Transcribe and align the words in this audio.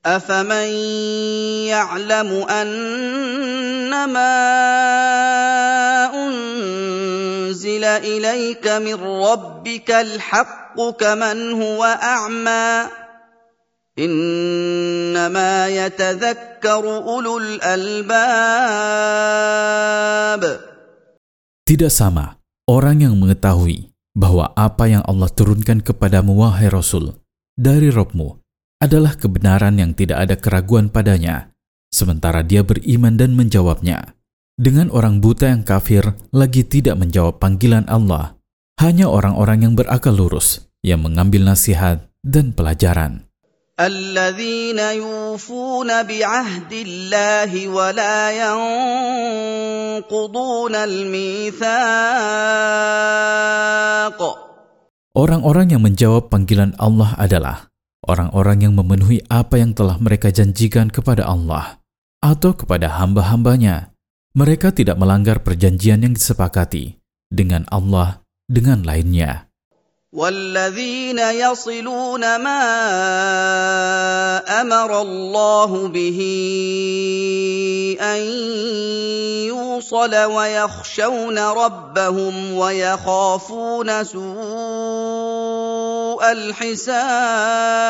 أفمن 0.00 0.68
يعلم 1.68 2.30
أنما 2.48 4.32
أنزل 6.08 7.84
إليك 7.84 8.64
من 8.80 8.96
ربك 8.96 9.90
الحق 9.90 10.80
كمن 10.96 11.52
هو 11.52 11.84
أعمى 11.84 12.88
إنما 13.98 15.68
يتذكر 15.68 16.84
أولو 16.96 17.38
الألباب 17.38 18.12
Tidak 21.68 21.92
sama 21.92 22.40
orang 22.64 23.04
yang 23.04 23.14
mengetahui 23.20 23.92
bahwa 24.16 24.48
apa 24.56 24.88
yang 24.88 25.04
Allah 25.04 25.28
turunkan 25.28 25.84
kepadamu 25.84 26.40
wahai 26.40 26.72
Rasul 26.72 27.20
dari 27.52 27.92
Robmu 27.92 28.40
adalah 28.79 29.15
kebenaran 29.17 29.79
yang 29.79 29.95
tidak 29.95 30.29
ada 30.29 30.35
keraguan 30.37 30.91
padanya, 30.91 31.49
sementara 31.89 32.43
dia 32.43 32.61
beriman 32.61 33.15
dan 33.15 33.33
menjawabnya. 33.33 34.13
Dengan 34.55 34.87
orang 34.91 35.19
buta 35.19 35.51
yang 35.51 35.67
kafir 35.67 36.15
lagi 36.31 36.63
tidak 36.63 36.95
menjawab 36.95 37.43
panggilan 37.43 37.83
Allah, 37.91 38.39
hanya 38.79 39.11
orang-orang 39.11 39.67
yang 39.67 39.73
berakal 39.75 40.15
lurus 40.15 40.71
yang 40.79 41.03
mengambil 41.03 41.43
nasihat 41.43 42.07
dan 42.23 42.55
pelajaran. 42.55 43.25
الذين 43.75 44.79
يوفون 44.79 46.03
بعهد 46.03 46.71
الله 46.71 47.51
ولا 47.67 48.31
ينقضون 49.99 50.75
الميثاق 50.75 51.75
Orang-orang 55.15 55.71
yang 55.71 55.79
menjawab 55.79 56.27
panggilan 56.27 56.75
Allah 56.75 57.15
adalah 57.19 57.68
orang-orang 58.09 58.69
yang 58.69 58.73
memenuhi 58.77 59.25
apa 59.27 59.57
yang 59.57 59.73
telah 59.73 59.97
mereka 59.97 60.29
janjikan 60.29 60.93
kepada 60.93 61.25
Allah 61.25 61.81
atau 62.21 62.53
kepada 62.53 63.01
hamba-hambanya. 63.01 63.93
Mereka 64.35 64.75
tidak 64.75 64.99
melanggar 64.99 65.41
perjanjian 65.41 66.03
yang 66.03 66.13
disepakati 66.13 66.99
dengan 67.31 67.63
Allah 67.71 68.21
dengan 68.51 68.83
lainnya. 68.83 69.47
والذين 70.15 71.19
يصلون 71.19 72.23
ما 72.39 72.63
امر 74.59 75.01
الله 75.01 75.87
به 75.87 76.19
ان 78.01 78.21
يوصل 79.47 80.13
ويخشون 80.15 81.37
ربهم 81.39 82.53
ويخافون 82.53 84.03
سوء 84.03 84.21
الحساب 86.31 87.85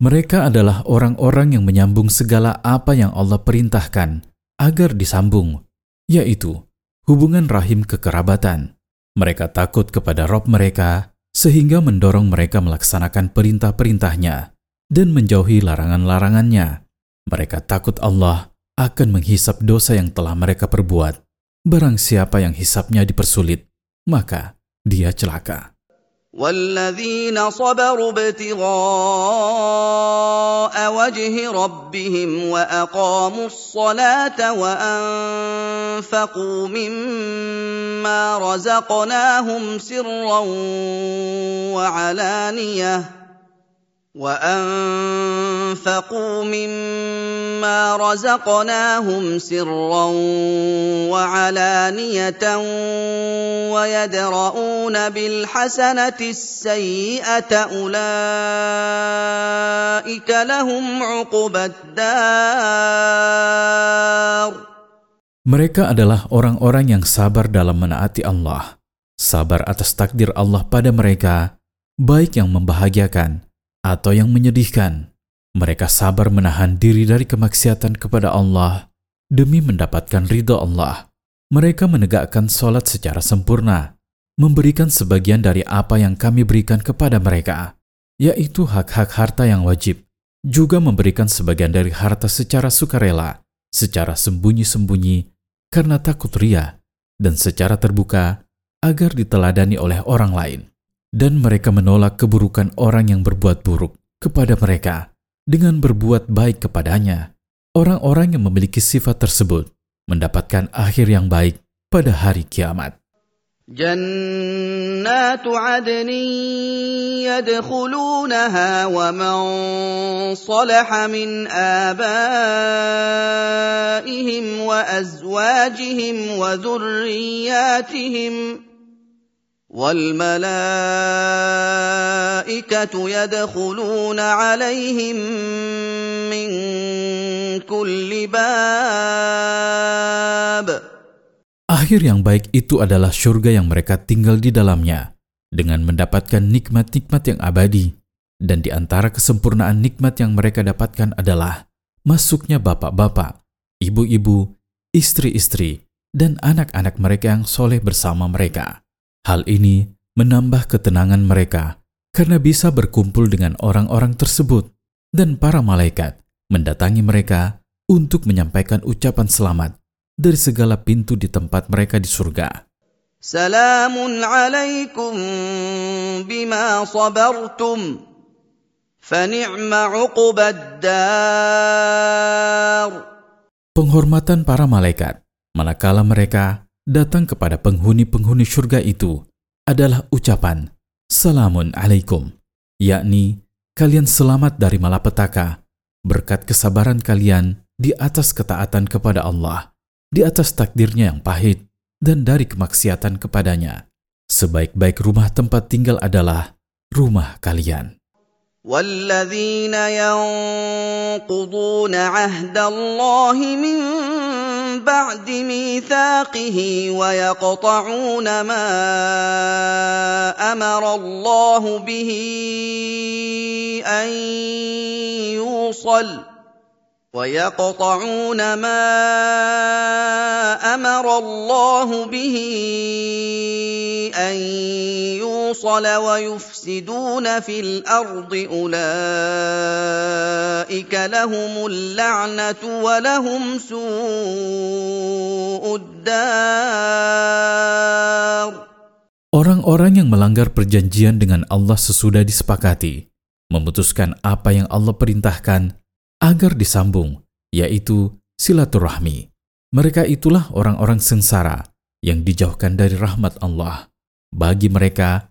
Mereka 0.00 0.48
adalah 0.48 0.80
orang-orang 0.88 1.60
yang 1.60 1.68
menyambung 1.68 2.08
segala 2.08 2.56
apa 2.64 2.96
yang 2.96 3.12
Allah 3.12 3.36
perintahkan 3.36 4.24
agar 4.56 4.96
disambung, 4.96 5.68
yaitu 6.08 6.64
hubungan 7.04 7.44
rahim 7.52 7.84
kekerabatan. 7.84 8.80
Mereka 9.12 9.52
takut 9.52 9.92
kepada 9.92 10.24
Rob 10.24 10.48
mereka, 10.48 11.12
sehingga 11.45 11.77
mendorong 11.77 12.33
mereka 12.33 12.57
melaksanakan 12.57 13.29
perintah-perintahnya 13.29 14.57
dan 14.89 15.07
menjauhi 15.13 15.61
larangan-larangannya. 15.61 16.89
Mereka 17.29 17.69
takut 17.69 18.01
Allah 18.01 18.49
akan 18.81 19.13
menghisap 19.13 19.61
dosa 19.61 19.93
yang 19.93 20.09
telah 20.09 20.33
mereka 20.33 20.65
perbuat. 20.65 21.21
Barang 21.61 22.01
siapa 22.01 22.41
yang 22.41 22.57
hisapnya 22.57 23.05
dipersulit, 23.05 23.69
maka 24.09 24.57
dia 24.81 25.13
celaka. 25.13 25.74
والذين 26.35 27.49
صبروا 27.49 28.09
ابتغاء 28.11 28.65
وجه 30.93 31.51
ربهم 31.51 32.49
وأقاموا 32.49 33.45
الصلاة 33.45 34.53
وأنفقوا 34.53 35.97
مما 36.67 38.37
رزقناهم 38.37 39.79
سرا 39.79 40.39
وعلانية 41.75 43.24
وانفقوا 44.14 45.74
مما 46.42 47.96
رزقناهم 47.96 49.38
سرا 49.38 50.06
وعلانيه 51.14 52.56
ويدرؤون 53.70 54.96
بالحسنه 55.08 56.18
السيئه 56.20 57.52
اولئك 57.54 58.00
لهم 60.30 61.02
عقبى 61.02 61.64
الدار 61.64 62.90
Mereka 65.40 65.96
adalah 65.96 66.28
orang-orang 66.28 67.00
yang 67.00 67.02
sabar 67.02 67.48
dalam 67.48 67.80
menaati 67.80 68.20
Allah, 68.22 68.76
sabar 69.16 69.64
atas 69.64 69.96
takdir 69.96 70.28
Allah 70.36 70.68
pada 70.68 70.92
mereka, 70.92 71.56
baik 71.96 72.36
yang 72.36 72.52
membahagiakan 72.52 73.43
atau 73.85 74.17
yang 74.17 74.33
menyedihkan. 74.33 75.13
Mereka 75.53 75.85
sabar 75.85 76.33
menahan 76.33 76.81
diri 76.81 77.05
dari 77.05 77.29
kemaksiatan 77.29 78.01
kepada 78.01 78.33
Allah 78.33 78.89
demi 79.29 79.61
mendapatkan 79.61 80.25
ridho 80.25 80.57
Allah. 80.57 81.13
Mereka 81.53 81.85
menegakkan 81.85 82.49
sholat 82.49 82.89
secara 82.89 83.21
sempurna, 83.21 83.93
memberikan 84.41 84.89
sebagian 84.89 85.45
dari 85.45 85.61
apa 85.61 86.01
yang 86.01 86.17
kami 86.17 86.41
berikan 86.41 86.81
kepada 86.81 87.21
mereka, 87.21 87.77
yaitu 88.17 88.65
hak-hak 88.65 89.13
harta 89.13 89.45
yang 89.45 89.61
wajib, 89.61 90.01
juga 90.41 90.81
memberikan 90.81 91.29
sebagian 91.29 91.69
dari 91.69 91.93
harta 91.93 92.25
secara 92.25 92.73
sukarela, 92.73 93.45
secara 93.69 94.17
sembunyi-sembunyi, 94.17 95.29
karena 95.69 96.01
takut 96.01 96.33
ria, 96.35 96.81
dan 97.21 97.37
secara 97.37 97.77
terbuka 97.77 98.43
agar 98.83 99.13
diteladani 99.15 99.79
oleh 99.79 100.01
orang 100.03 100.33
lain 100.33 100.61
dan 101.14 101.42
mereka 101.42 101.74
menolak 101.74 102.18
keburukan 102.20 102.70
orang 102.78 103.10
yang 103.10 103.20
berbuat 103.26 103.66
buruk 103.66 103.98
kepada 104.22 104.54
mereka 104.54 105.10
dengan 105.48 105.82
berbuat 105.82 106.30
baik 106.30 106.70
kepadanya. 106.70 107.34
Orang-orang 107.74 108.34
yang 108.34 108.46
memiliki 108.46 108.82
sifat 108.82 109.22
tersebut 109.22 109.70
mendapatkan 110.10 110.70
akhir 110.74 111.06
yang 111.06 111.30
baik 111.30 111.62
pada 111.86 112.10
hari 112.14 112.42
kiamat. 112.46 113.00
جنات 113.70 115.46
عدن 115.46 116.08
يدخلونها 117.22 118.86
ومن 118.86 119.36
صلح 120.34 120.94
من 121.06 121.46
آبائهم 121.86 122.20
وأزواجهم 124.60 126.16
وذرياتهم 126.38 128.34
والملائكة 129.74 130.44
يدخلون 132.94 134.18
عليهم 134.18 135.16
من 136.26 136.48
كل 137.62 138.10
باب 138.26 139.30
Akhir 141.70 142.02
yang 142.02 142.26
baik 142.26 142.50
itu 142.50 142.82
adalah 142.82 143.14
surga 143.14 143.54
yang 143.62 143.70
mereka 143.70 143.94
tinggal 143.94 144.42
di 144.42 144.50
dalamnya, 144.50 145.14
dengan 145.54 145.86
mendapatkan 145.86 146.42
nikmat-nikmat 146.42 147.22
yang 147.30 147.38
abadi. 147.38 147.94
Dan 148.42 148.58
di 148.58 148.74
antara 148.74 149.14
kesempurnaan 149.14 149.78
nikmat 149.78 150.18
yang 150.18 150.34
mereka 150.34 150.66
dapatkan 150.66 151.14
adalah 151.14 151.70
masuknya 152.02 152.58
bapak-bapak, 152.58 153.46
ibu-ibu, 153.78 154.50
istri-istri, 154.90 155.86
dan 156.10 156.42
anak-anak 156.42 156.98
mereka 156.98 157.38
yang 157.38 157.46
soleh 157.46 157.78
bersama 157.78 158.26
mereka. 158.26 158.82
Hal 159.25 159.41
ini 159.49 159.89
menambah 160.13 160.69
ketenangan 160.69 161.25
mereka 161.25 161.81
karena 162.13 162.37
bisa 162.37 162.69
berkumpul 162.69 163.25
dengan 163.25 163.57
orang-orang 163.57 164.13
tersebut 164.13 164.69
dan 165.09 165.41
para 165.41 165.65
malaikat 165.65 166.21
mendatangi 166.53 167.01
mereka 167.01 167.57
untuk 167.89 168.29
menyampaikan 168.29 168.85
ucapan 168.85 169.25
selamat 169.25 169.81
dari 170.13 170.37
segala 170.37 170.77
pintu 170.77 171.17
di 171.17 171.25
tempat 171.25 171.73
mereka 171.73 171.97
di 171.97 172.05
surga. 172.05 172.69
Salamun 173.17 174.21
alaikum 174.21 175.17
bima 176.29 176.85
sabartum 176.85 178.05
fani'ma. 179.01 179.89
Penghormatan 183.73 184.45
para 184.45 184.69
malaikat 184.69 185.25
manakala 185.57 186.05
mereka 186.05 186.64
datang 186.84 187.28
kepada 187.28 187.60
penghuni-penghuni 187.60 188.44
surga 188.44 188.82
itu, 188.82 189.22
adalah 189.68 190.04
ucapan 190.10 190.72
Salamun 191.10 191.74
alaikum, 191.74 192.30
yakni 192.78 193.42
kalian 193.74 194.06
selamat 194.06 194.62
dari 194.62 194.78
malapetaka 194.78 195.66
berkat 196.06 196.46
kesabaran 196.46 197.02
kalian 197.02 197.66
di 197.74 197.90
atas 197.98 198.30
ketaatan 198.30 198.86
kepada 198.86 199.26
Allah, 199.26 199.74
di 200.08 200.22
atas 200.22 200.54
takdirnya 200.54 201.10
yang 201.10 201.18
pahit, 201.18 201.66
dan 201.98 202.22
dari 202.22 202.46
kemaksiatan 202.46 203.18
kepadanya. 203.18 203.90
Sebaik-baik 204.30 205.02
rumah 205.02 205.34
tempat 205.34 205.66
tinggal 205.66 205.98
adalah 205.98 206.54
rumah 206.94 207.42
kalian. 207.42 207.98
والذين 208.60 209.72
ينقضون 209.72 211.94
عهد 211.94 212.58
الله 212.58 213.38
من 213.56 213.78
بعد 214.79 215.29
ميثاقه 215.29 216.89
ويقطعون 216.89 218.41
ما 218.41 218.65
أمر 220.51 220.95
الله 220.95 221.77
به 221.77 222.11
أن 223.85 224.07
يوصل 225.35 226.19
ويقطعون 227.13 228.53
ما 228.53 228.85
أمر 230.75 231.17
الله 231.17 232.05
به 232.05 232.35
أن 234.15 234.35
يوصل 234.35 235.24
ويفسدون 235.98 237.40
في 237.40 237.60
الارض 237.60 238.34
اولئك 238.34 238.84
لهم 240.94 241.66
اللعنه 241.66 242.62
ولهم 242.82 243.58
سوء 243.58 243.80
الدار 245.76 247.10
Orang-orang 249.30 250.02
yang 250.02 250.10
melanggar 250.10 250.50
perjanjian 250.50 251.22
dengan 251.22 251.46
Allah 251.46 251.78
sesudah 251.78 252.26
disepakati, 252.26 253.06
memutuskan 253.54 254.18
apa 254.26 254.50
yang 254.50 254.66
Allah 254.66 254.90
perintahkan, 254.98 255.78
agar 256.18 256.58
disambung, 256.58 257.22
yaitu 257.54 258.10
silaturahmi. 258.42 259.30
Mereka 259.70 260.02
itulah 260.10 260.50
orang-orang 260.50 260.98
sengsara 260.98 261.62
yang 262.02 262.26
dijauhkan 262.26 262.74
dari 262.74 262.98
rahmat 262.98 263.38
Allah. 263.38 263.86
Bagi 264.34 264.66
mereka, 264.66 265.30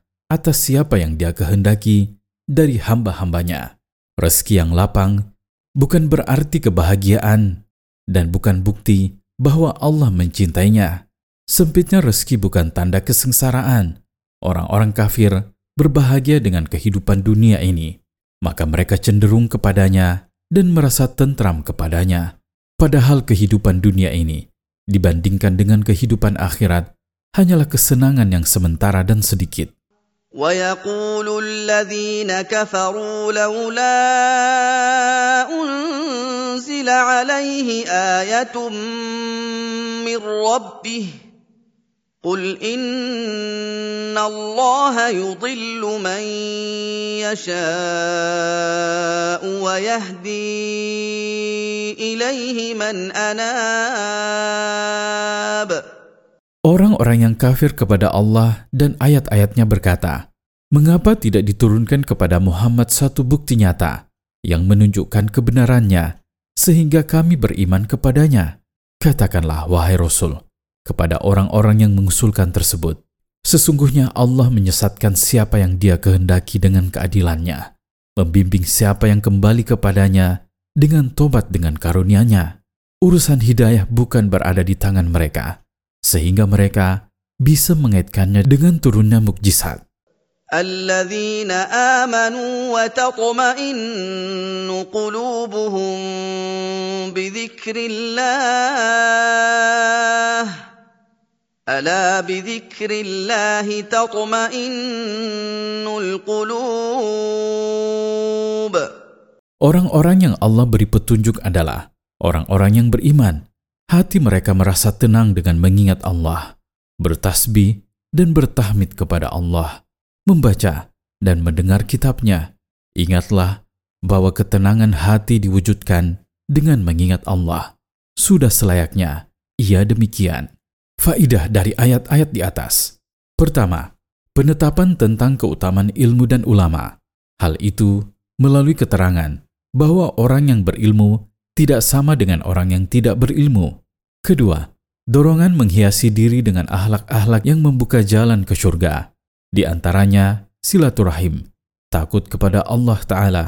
atas 0.31 0.71
siapa 0.71 0.95
yang 0.95 1.19
dia 1.19 1.35
kehendaki 1.35 2.15
dari 2.47 2.79
hamba-hambanya. 2.79 3.75
Rezeki 4.15 4.63
yang 4.63 4.71
lapang 4.71 5.35
bukan 5.75 6.07
berarti 6.07 6.63
kebahagiaan 6.63 7.67
dan 8.07 8.25
bukan 8.31 8.63
bukti 8.63 9.19
bahwa 9.35 9.75
Allah 9.83 10.07
mencintainya. 10.07 11.11
Sempitnya 11.51 11.99
rezeki 11.99 12.39
bukan 12.39 12.71
tanda 12.71 13.03
kesengsaraan. 13.03 13.99
Orang-orang 14.39 14.95
kafir 14.95 15.51
berbahagia 15.75 16.39
dengan 16.39 16.63
kehidupan 16.63 17.27
dunia 17.27 17.59
ini, 17.59 17.99
maka 18.39 18.63
mereka 18.63 18.95
cenderung 18.95 19.51
kepadanya 19.51 20.31
dan 20.47 20.71
merasa 20.71 21.11
tentram 21.11 21.59
kepadanya. 21.61 22.39
Padahal 22.79 23.27
kehidupan 23.27 23.83
dunia 23.83 24.09
ini 24.15 24.49
dibandingkan 24.89 25.59
dengan 25.59 25.85
kehidupan 25.85 26.39
akhirat 26.41 26.97
hanyalah 27.37 27.69
kesenangan 27.69 28.31
yang 28.33 28.45
sementara 28.47 29.05
dan 29.05 29.21
sedikit. 29.21 29.80
ويقول 30.31 31.43
الذين 31.43 32.41
كفروا 32.41 33.31
لولا 33.31 33.91
أنزل 35.51 36.89
عليه 36.89 37.87
آية 37.91 38.69
من 40.05 40.17
ربه 40.17 41.07
قل 42.23 42.57
إن 42.63 44.17
الله 44.17 45.07
يضل 45.07 45.99
من 46.03 46.21
يشاء 47.27 47.51
ويهدي 49.63 50.61
إليه 52.13 52.73
من 52.73 53.11
أناب 53.11 53.51
Orang-orang 56.61 57.25
yang 57.25 57.33
kafir 57.33 57.73
kepada 57.73 58.13
Allah 58.13 58.69
dan 58.69 58.93
ayat-ayatnya 59.01 59.65
berkata, 59.65 60.29
Mengapa 60.69 61.17
tidak 61.17 61.43
diturunkan 61.49 62.05
kepada 62.05 62.37
Muhammad 62.37 62.93
satu 62.93 63.25
bukti 63.25 63.57
nyata 63.57 64.07
yang 64.45 64.69
menunjukkan 64.69 65.33
kebenarannya 65.33 66.21
sehingga 66.53 67.01
kami 67.01 67.33
beriman 67.33 67.89
kepadanya? 67.89 68.61
Katakanlah, 69.01 69.65
wahai 69.65 69.97
Rasul, 69.97 70.37
kepada 70.85 71.17
orang-orang 71.25 71.81
yang 71.81 71.97
mengusulkan 71.97 72.53
tersebut. 72.53 73.01
Sesungguhnya 73.41 74.13
Allah 74.13 74.53
menyesatkan 74.53 75.17
siapa 75.17 75.57
yang 75.57 75.81
dia 75.81 75.97
kehendaki 75.97 76.61
dengan 76.61 76.93
keadilannya, 76.93 77.73
membimbing 78.13 78.69
siapa 78.69 79.09
yang 79.09 79.17
kembali 79.17 79.65
kepadanya 79.65 80.45
dengan 80.77 81.09
tobat 81.09 81.49
dengan 81.49 81.73
karunia-Nya. 81.73 82.61
Urusan 83.01 83.41
hidayah 83.41 83.89
bukan 83.89 84.29
berada 84.29 84.61
di 84.61 84.77
tangan 84.77 85.09
mereka, 85.09 85.65
sehingga 86.00 86.46
mereka 86.46 87.10
bisa 87.36 87.76
mengaitkannya 87.76 88.46
dengan 88.46 88.80
turunnya 88.80 89.20
mukjizat. 89.20 89.86
الذين 90.46 91.50
امنوا 91.50 92.54
وتطمئن 92.70 94.70
قلوبهم 94.94 95.98
بذكر 97.10 97.76
الله 97.90 98.86
الا 101.66 102.22
بذكر 102.22 102.90
الله 102.90 103.66
تطمئن 103.90 105.82
القلوب 105.82 107.36
Orang-orang 109.56 110.20
yang 110.20 110.36
Allah 110.38 110.68
beri 110.68 110.84
petunjuk 110.84 111.40
adalah 111.40 111.88
orang-orang 112.20 112.76
yang 112.76 112.92
beriman. 112.92 113.48
Hati 113.91 114.23
mereka 114.23 114.55
merasa 114.55 114.95
tenang 114.95 115.35
dengan 115.35 115.59
mengingat 115.59 115.99
Allah, 116.07 116.55
bertasbih 116.95 117.83
dan 118.15 118.31
bertahmid 118.31 118.95
kepada 118.95 119.27
Allah 119.27 119.83
membaca 120.23 120.95
dan 121.19 121.43
mendengar 121.43 121.83
kitabnya, 121.83 122.55
ingatlah 122.95 123.67
bahwa 123.99 124.31
ketenangan 124.31 124.95
hati 124.95 125.43
diwujudkan 125.43 126.23
dengan 126.47 126.87
mengingat 126.87 127.19
Allah. 127.27 127.75
Sudah 128.15 128.47
selayaknya 128.47 129.27
ia 129.59 129.83
demikian. 129.83 130.55
Faidah 130.95 131.51
dari 131.51 131.75
ayat-ayat 131.75 132.31
di 132.31 132.39
atas. 132.39 132.95
Pertama, 133.35 133.91
penetapan 134.31 134.95
tentang 134.95 135.35
keutamaan 135.35 135.91
ilmu 135.91 136.31
dan 136.31 136.47
ulama. 136.47 136.95
Hal 137.43 137.59
itu 137.59 138.07
melalui 138.39 138.71
keterangan 138.71 139.43
bahwa 139.75 140.15
orang 140.15 140.47
yang 140.47 140.61
berilmu 140.63 141.27
tidak 141.57 141.83
sama 141.83 142.15
dengan 142.15 142.45
orang 142.47 142.71
yang 142.71 142.83
tidak 142.85 143.19
berilmu. 143.19 143.80
Kedua, 144.21 144.69
dorongan 145.09 145.57
menghiasi 145.57 146.13
diri 146.13 146.45
dengan 146.45 146.69
ahlak-ahlak 146.69 147.41
yang 147.41 147.65
membuka 147.65 148.05
jalan 148.05 148.45
ke 148.45 148.53
surga. 148.53 149.09
Di 149.49 149.65
antaranya 149.65 150.45
silaturahim, 150.61 151.49
takut 151.89 152.29
kepada 152.29 152.61
Allah 152.63 153.01
Ta'ala, 153.01 153.45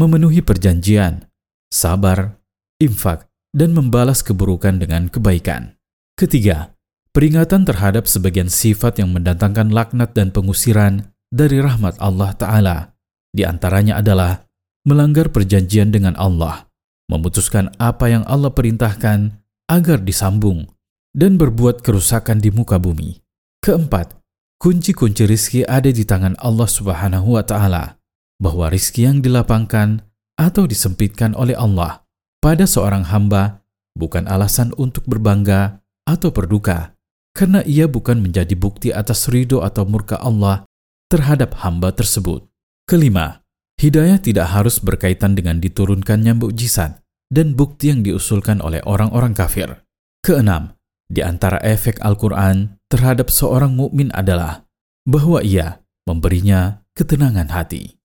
memenuhi 0.00 0.40
perjanjian, 0.40 1.28
sabar, 1.68 2.40
infak, 2.80 3.28
dan 3.52 3.76
membalas 3.76 4.24
keburukan 4.24 4.80
dengan 4.80 5.12
kebaikan. 5.12 5.76
Ketiga, 6.16 6.72
peringatan 7.12 7.68
terhadap 7.68 8.08
sebagian 8.08 8.48
sifat 8.48 9.00
yang 9.00 9.12
mendatangkan 9.12 9.68
laknat 9.68 10.16
dan 10.16 10.32
pengusiran 10.32 11.12
dari 11.28 11.60
rahmat 11.60 12.00
Allah 12.00 12.32
Ta'ala. 12.32 12.76
Di 13.36 13.44
antaranya 13.44 14.00
adalah 14.00 14.48
melanggar 14.88 15.28
perjanjian 15.28 15.92
dengan 15.92 16.16
Allah, 16.16 16.68
memutuskan 17.12 17.68
apa 17.76 18.08
yang 18.08 18.24
Allah 18.24 18.48
perintahkan 18.48 19.44
agar 19.66 20.02
disambung, 20.02 20.70
dan 21.16 21.38
berbuat 21.38 21.82
kerusakan 21.82 22.38
di 22.42 22.54
muka 22.54 22.78
bumi. 22.78 23.22
Keempat, 23.60 24.16
Kunci-kunci 24.56 25.28
rizki 25.28 25.68
ada 25.68 25.92
di 25.92 26.08
tangan 26.08 26.32
Allah 26.40 26.64
Subhanahu 26.64 27.36
wa 27.36 27.44
Ta'ala, 27.44 28.00
bahwa 28.40 28.72
rizki 28.72 29.04
yang 29.04 29.20
dilapangkan 29.20 30.00
atau 30.40 30.64
disempitkan 30.64 31.36
oleh 31.36 31.52
Allah 31.52 32.08
pada 32.40 32.64
seorang 32.64 33.04
hamba 33.12 33.60
bukan 33.92 34.24
alasan 34.24 34.72
untuk 34.80 35.04
berbangga 35.04 35.84
atau 36.08 36.32
berduka, 36.32 36.96
karena 37.36 37.60
ia 37.68 37.84
bukan 37.84 38.16
menjadi 38.24 38.56
bukti 38.56 38.96
atas 38.96 39.28
ridho 39.28 39.60
atau 39.60 39.84
murka 39.84 40.16
Allah 40.24 40.64
terhadap 41.12 41.60
hamba 41.60 41.92
tersebut. 41.92 42.48
Kelima, 42.88 43.44
hidayah 43.76 44.16
tidak 44.16 44.56
harus 44.56 44.80
berkaitan 44.80 45.36
dengan 45.36 45.60
diturunkannya 45.60 46.32
mukjizat 46.32 47.04
dan 47.32 47.58
bukti 47.58 47.90
yang 47.90 48.06
diusulkan 48.06 48.62
oleh 48.62 48.82
orang-orang 48.86 49.34
kafir. 49.34 49.82
Keenam, 50.22 50.76
di 51.06 51.22
antara 51.22 51.58
efek 51.62 52.02
Al-Quran 52.02 52.78
terhadap 52.90 53.30
seorang 53.30 53.74
mukmin 53.74 54.10
adalah 54.14 54.66
bahwa 55.06 55.42
ia 55.42 55.82
memberinya 56.06 56.82
ketenangan 56.94 57.50
hati. 57.50 57.95